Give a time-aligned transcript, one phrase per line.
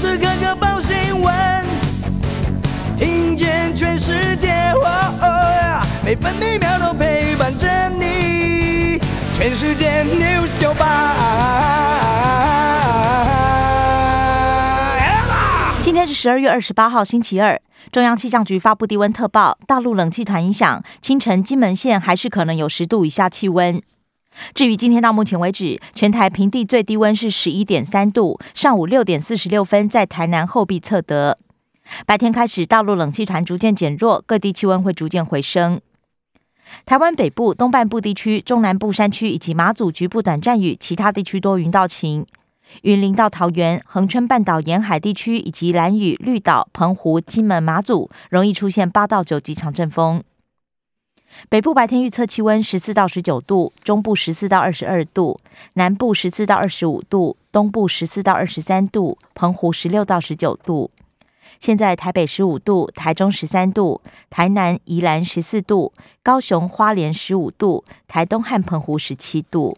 [0.00, 1.62] 时刻刻报新闻，
[2.96, 4.72] 听见全世界，
[6.02, 8.98] 每分每秒都陪伴着你。
[9.34, 11.14] 全世界 news 九八。
[15.82, 17.60] 今天是十二月二十八号，星期二。
[17.92, 23.82] 中央气象局发布低温特报，大陆冷气团影响，清晨金门县还是可能有十度以下气温。
[24.54, 31.36] 至于今天到目前为止，全台平地最低温是十一点三度，上午六点四十六分在台南后壁测得。
[32.06, 35.80] 白天开始，大陆冷气团逐渐减弱，各地气温会逐渐回升。
[36.86, 42.24] 台湾北部、东半部地区、中南部山区以及马祖局部短暂雨，其他地区多云到晴。
[42.82, 50.22] 云林到桃园、恒春半岛沿海地区以及兰屿、绿岛、澎湖、金门、马祖，容易出现八到九级强阵风。
[51.48, 55.38] 北部白天预测气温十四到十九度，中部十四到二十二度，
[55.74, 60.90] 南部十四到二十五度，东部十四到二十三度，澎湖十六到十九度。
[61.58, 69.76] 现在台北十五度，台中十三度，台南、宜兰十四度，高雄、花莲十五度，台东和澎湖十七度。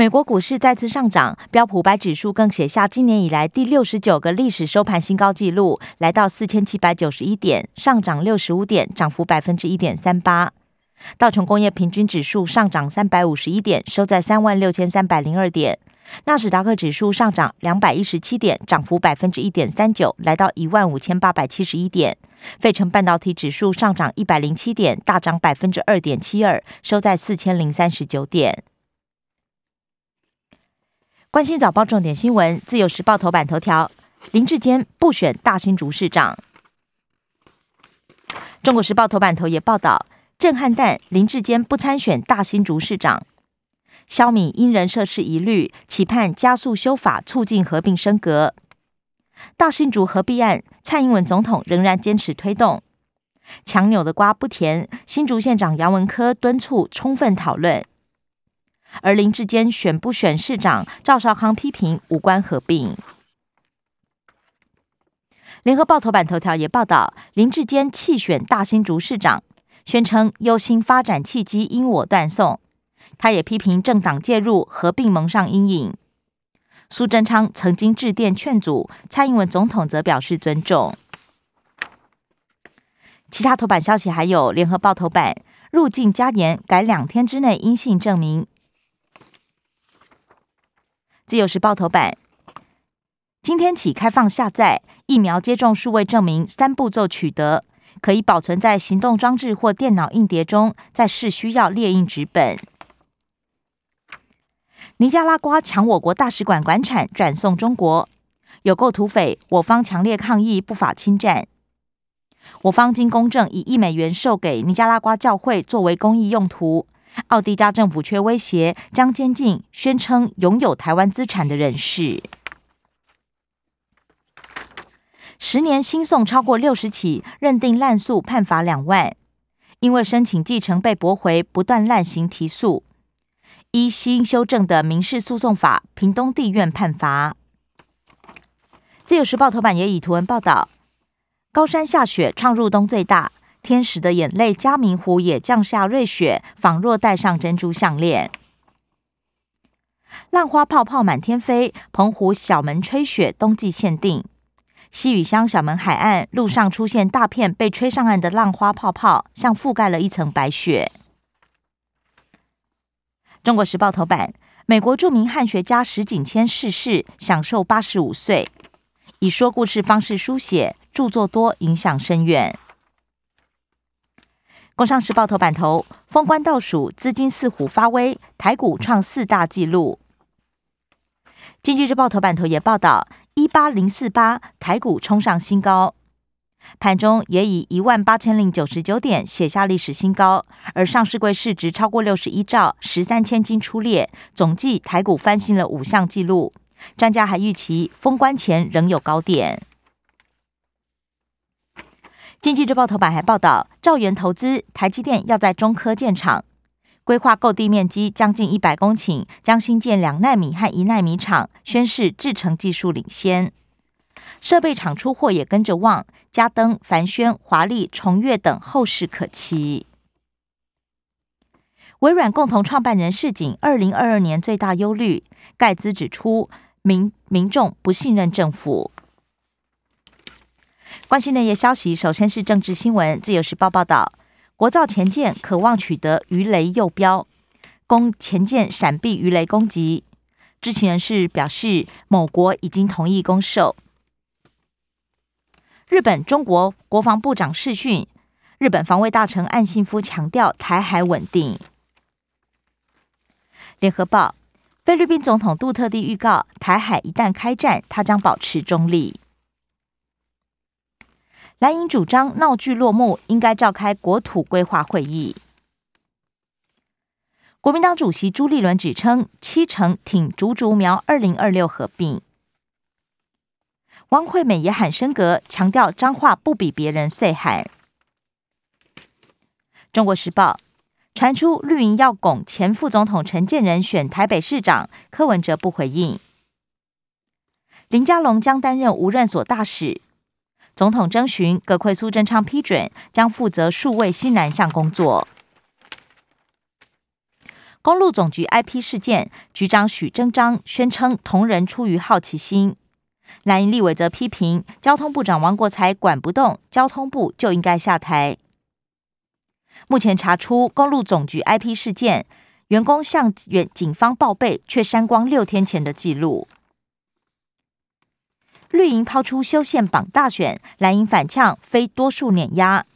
[0.00, 10.52] 美国股市再次上涨，标普白指数更写下今年以来第六十九个历史收盘新高纪录，来到四千七百九十一点，上涨六十五点，涨幅百分之一点三八。
[11.18, 15.78] 道琼工业平均指数上涨三百五十一点，收在三万六千三百零二点。
[16.24, 22.16] 纳斯达克指数上涨两百一十七点，涨幅百分之一点三九，来到一万五千八百七十一点。
[22.58, 28.64] 费城半导体指数上涨一百零七点，大涨百分之二点七二，收在四千零三十九点。
[31.32, 33.88] 关心早报重点新闻，自由时报头版头条：
[34.32, 36.36] 林志坚不选大新竹市长。
[38.64, 40.06] 中国时报头版头也报道，
[40.40, 43.22] 震撼弹林志坚不参选大新竹市长。
[44.08, 48.52] 消弭因人设事疑虑，期盼加速修法，促进合并升格。
[49.56, 52.82] 大新竹合并案，蔡英文总统仍然坚持推动。
[53.64, 57.84] 强扭的瓜不甜，新竹县长杨文科敦促充分讨论。
[59.02, 62.94] 而林志坚选不选市长，赵少康批评无关合并。
[65.62, 69.42] 联合报头版头条也报道，林志坚弃选大新竹市长，
[69.84, 72.58] 宣称忧心发展契机因我断送。
[73.18, 75.94] 他也批评政党介入合并蒙上阴影。
[76.88, 80.94] 苏贞昌曾经致电劝阻，蔡英文总统则表示尊重。
[83.30, 85.36] 其他头版消息还有联合报头版
[85.70, 88.46] 入境加严，改两天之内阴性证明。
[91.30, 92.16] 自由时报头版：
[93.40, 97.62] 今天起开放下载疫苗接种数位证明，三步骤取得，
[98.00, 102.58] 可以保存在行动装置或电脑硬碟中，在市需要列印纸本。
[104.96, 108.08] 尼加拉瓜抢我国大使馆馆产转送中国，
[108.64, 109.38] 有够土匪！
[109.50, 111.46] 我方强烈抗议不法侵占。
[112.62, 116.86] 我方经公证，以一美元售给尼加拉瓜教会作为公益用途。
[117.28, 122.22] 奥地加政府却威胁将监禁宣称拥有台湾资产的人士。
[125.38, 129.16] 十年新送超过六十起，认定滥诉判罚两万，
[129.80, 132.84] 因为申请继承被驳回，不断滥行提诉。
[133.70, 137.36] 依新修正的民事诉讼法，屏东地院判罚。
[139.06, 140.68] 自由时报头版也以图文报道：
[141.52, 143.32] 高山下雪，创入冬最大。
[143.62, 148.30] 天使的眼泪，嘉明湖也降下瑞雪，仿若戴上珍珠项链。
[150.30, 154.24] 浪花泡泡满天飞，澎湖小门吹雪，冬季限定。
[154.90, 160.90] 西屿乡小门海岸路上出现大片被吹上岸的浪花泡泡，像覆盖了一层白雪。
[163.44, 164.34] 中国时报头版：
[164.66, 168.48] 美国著名汉学家石景谦逝世，享受八十五岁，
[169.20, 172.58] 以说故事方式书写，著作多，影响深远。
[174.80, 179.98] 工商时报头版头，封关倒数，资金似虎发威，台股创四大纪录。
[181.62, 185.94] 经济日报头版头也报道，一八零四八，台股冲上新高，
[186.78, 190.42] 盘中也以一万八千零九十九点写下历史新高，
[190.72, 196.54] 而上市柜市值超过六十一兆，十三千金出列，总计台股翻新了五项纪录。
[196.96, 199.60] 专家还预期封关前仍有高点。
[202.40, 206.42] 经济日报头版还报道，兆元投资台积电要在中科建厂，
[207.04, 213.52] 规划购地面积将近一百公顷，将新建两纳米和一纳米厂，宣示制程技术领先。
[214.40, 219.84] 设备厂出货也跟着旺，嘉登、凡轩、华丽、重越等后市可期。
[221.98, 225.22] 微软共同创办人市井二零二二年最大忧虑，
[225.58, 226.48] 盖茨指出，
[226.80, 228.90] 民民众不信任政府。
[231.10, 233.20] 关心内页消息，首先是政治新闻。
[233.20, 234.12] 自由时报报道，
[234.54, 237.26] 国造前舰渴望取得鱼雷右标，
[237.88, 240.04] 供前舰闪避鱼雷攻击。
[240.60, 243.74] 知情人士表示，某国已经同意供售。
[245.88, 248.06] 日本中国国防部长视讯，
[248.58, 251.58] 日本防卫大臣岸信夫强调台海稳定。
[253.80, 254.36] 联合报，
[254.84, 259.18] 菲律宾总统杜特地预告，台海一旦开战，他将保持中立。
[261.60, 265.36] 蓝营主张闹剧落幕，应该召开国土规划会议。
[267.60, 272.22] 国民党主席朱立伦指称，七成挺竹竹苗二零二六合并。
[274.08, 277.68] 汪惠美也喊升格，强调脏话不比别人细喊。
[279.92, 280.58] 中国时报
[281.14, 286.18] 传出绿营要拱前副总统陈建仁选台北市长，柯文哲不回应。
[287.88, 290.00] 林佳龙将担任无任所大使。
[290.80, 295.28] 总统征询，葛奎苏贞昌批准，将负责数位西南向工作。
[297.82, 302.74] 公路总局 IP 事件，局长许征章宣称同仁出于好奇心。
[303.42, 308.38] 蓝营立委则批评交通部长王国才管不动，交通部就应该下台。
[309.86, 312.24] 目前查出公路总局 IP 事件，
[312.68, 316.48] 员工向警方报备，却删光六天前的记录。
[318.70, 322.86] 绿营抛出修宪榜大选，蓝营反呛非多数碾压，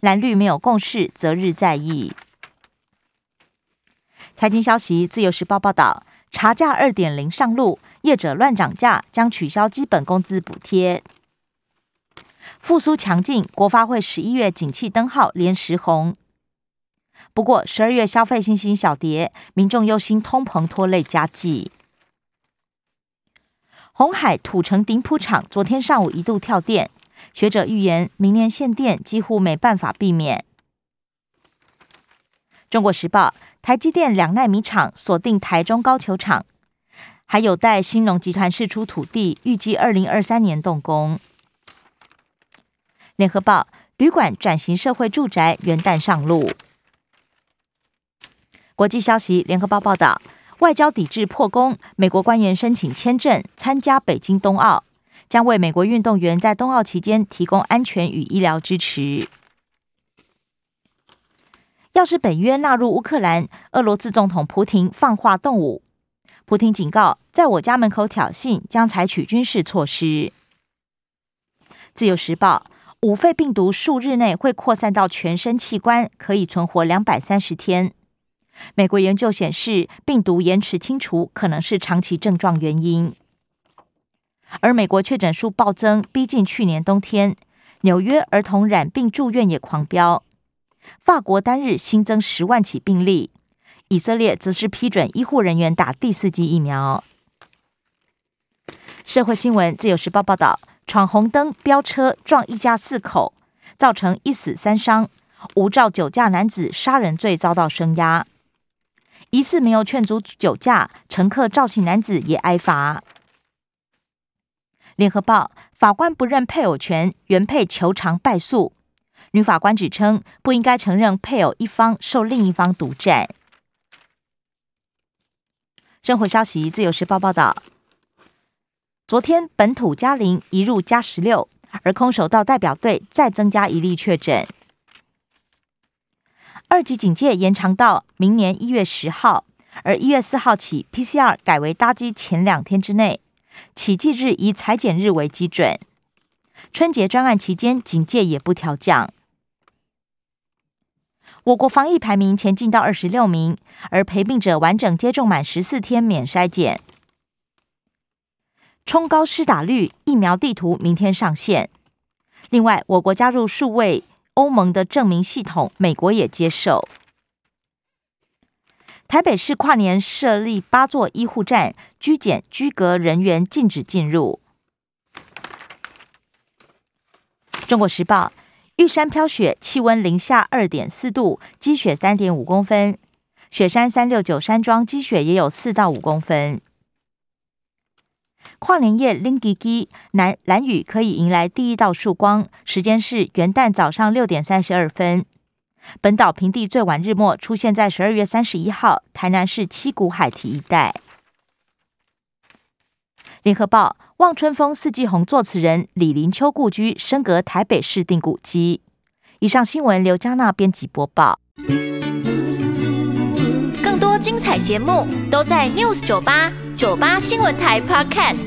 [0.00, 2.12] 蓝绿没有共识，择日再议。
[4.34, 11.02] 财经消息，自由时报报道，茶价二点零上路，业者乱涨价，将取消基本工资补贴。
[12.58, 16.14] 复苏强劲，国发会十一月景气灯号连十红。
[17.32, 21.70] 不过十二月消费信心小跌，民众忧心通膨拖累家计。
[24.00, 26.88] 红海土城顶埔厂昨天上午一度跳电，
[27.34, 30.42] 学者预言明年限电几乎没办法避免。
[32.70, 36.46] 中国时报，台积电两纳米厂锁定台中高球场，
[37.26, 41.20] 还有待新农集团释出土地，预计二零二三年动工。
[43.16, 43.66] 联合报，
[43.98, 46.48] 旅馆转型社会住宅元旦上路。
[48.74, 50.18] 国际消息，联合报报道。
[50.60, 54.84] 外交抵制破功，美国官员申请签证参加北京冬奥，
[55.26, 59.26] 将为美国运动员在冬奥期间提供安全与医疗支持。
[61.94, 65.82] 要是北约纳入乌克兰，俄罗斯总统普廷放话动武。
[66.44, 70.30] 普廷警告，在我家门口挑衅，将采取军事措施。
[71.94, 72.64] 自由时报，
[73.00, 77.94] 五肺病毒数日内会扩散到全身器官，可以存活两百三十天。
[78.74, 83.14] 美国研究显示，病毒延迟清除可能是长期症状原因。
[84.60, 87.36] 而美国确诊数暴增，逼近去年冬天，
[87.82, 90.24] 纽约儿童染病住院也狂飙。
[91.04, 93.30] 法国单日新增十万起病例，
[93.88, 97.04] 以色列则是批准医护人员打第四剂疫苗。
[99.04, 103.32] 社会新闻，《自由时报》报道：闯红灯飙车撞一家四口，
[103.76, 105.08] 造成一死三伤，
[105.54, 108.26] 无照酒驾男子杀人罪遭到声押。
[109.30, 113.02] 疑似没有劝阻酒驾，乘客赵姓男子也挨罚。
[114.96, 118.72] 联合报法官不认配偶权，原配求偿败诉。
[119.32, 123.28] 女法官指称不应该承认配偶一方受另一方独占。
[126.02, 127.62] 生活消息，自由时报报道，
[129.06, 131.48] 昨天本土加零一入加十六，
[131.82, 134.44] 而空手道代表队再增加一例确诊。
[136.70, 139.44] 二级警戒延长到明年一月十号，
[139.82, 143.20] 而一月四号起，PCR 改为搭机前两天之内，
[143.74, 145.76] 起计日以裁剪日为基准。
[146.72, 149.12] 春节专案期间，警戒也不调降。
[151.42, 153.56] 我国防疫排名前进到二十六名，
[153.90, 156.80] 而陪病者完整接种满十四天免筛检，
[158.86, 161.68] 冲高施打率，疫苗地图明天上线。
[162.48, 164.04] 另外，我国加入数位。
[164.40, 166.88] 欧盟的证明系统，美国也接受。
[169.06, 174.40] 台北市跨年设立八座医护站，居检居隔人员禁止进入。
[177.66, 178.32] 中国时报：
[178.76, 182.96] 玉山飘雪，气温零下二点四度，积雪三点五公分。
[183.50, 186.62] 雪山三六九山庄积雪也有四到五公分。
[188.58, 195.24] 跨年夜拎吉吉，南蓝雨可以迎来第一道曙光，时间是元旦早上六点三十二分。
[196.02, 200.94] 本岛平地最晚日末出现在十二月三十一号，台南市七股海堤一带。
[203.42, 208.82] 联合报《望春风四季红》作词人李林秋故居升格台北市定古迹。
[209.38, 211.40] 以上新闻刘嘉娜编辑播报。
[213.82, 216.52] 更多精彩节目都在 News 九八。
[216.74, 218.46] 酒吧新闻台 podcast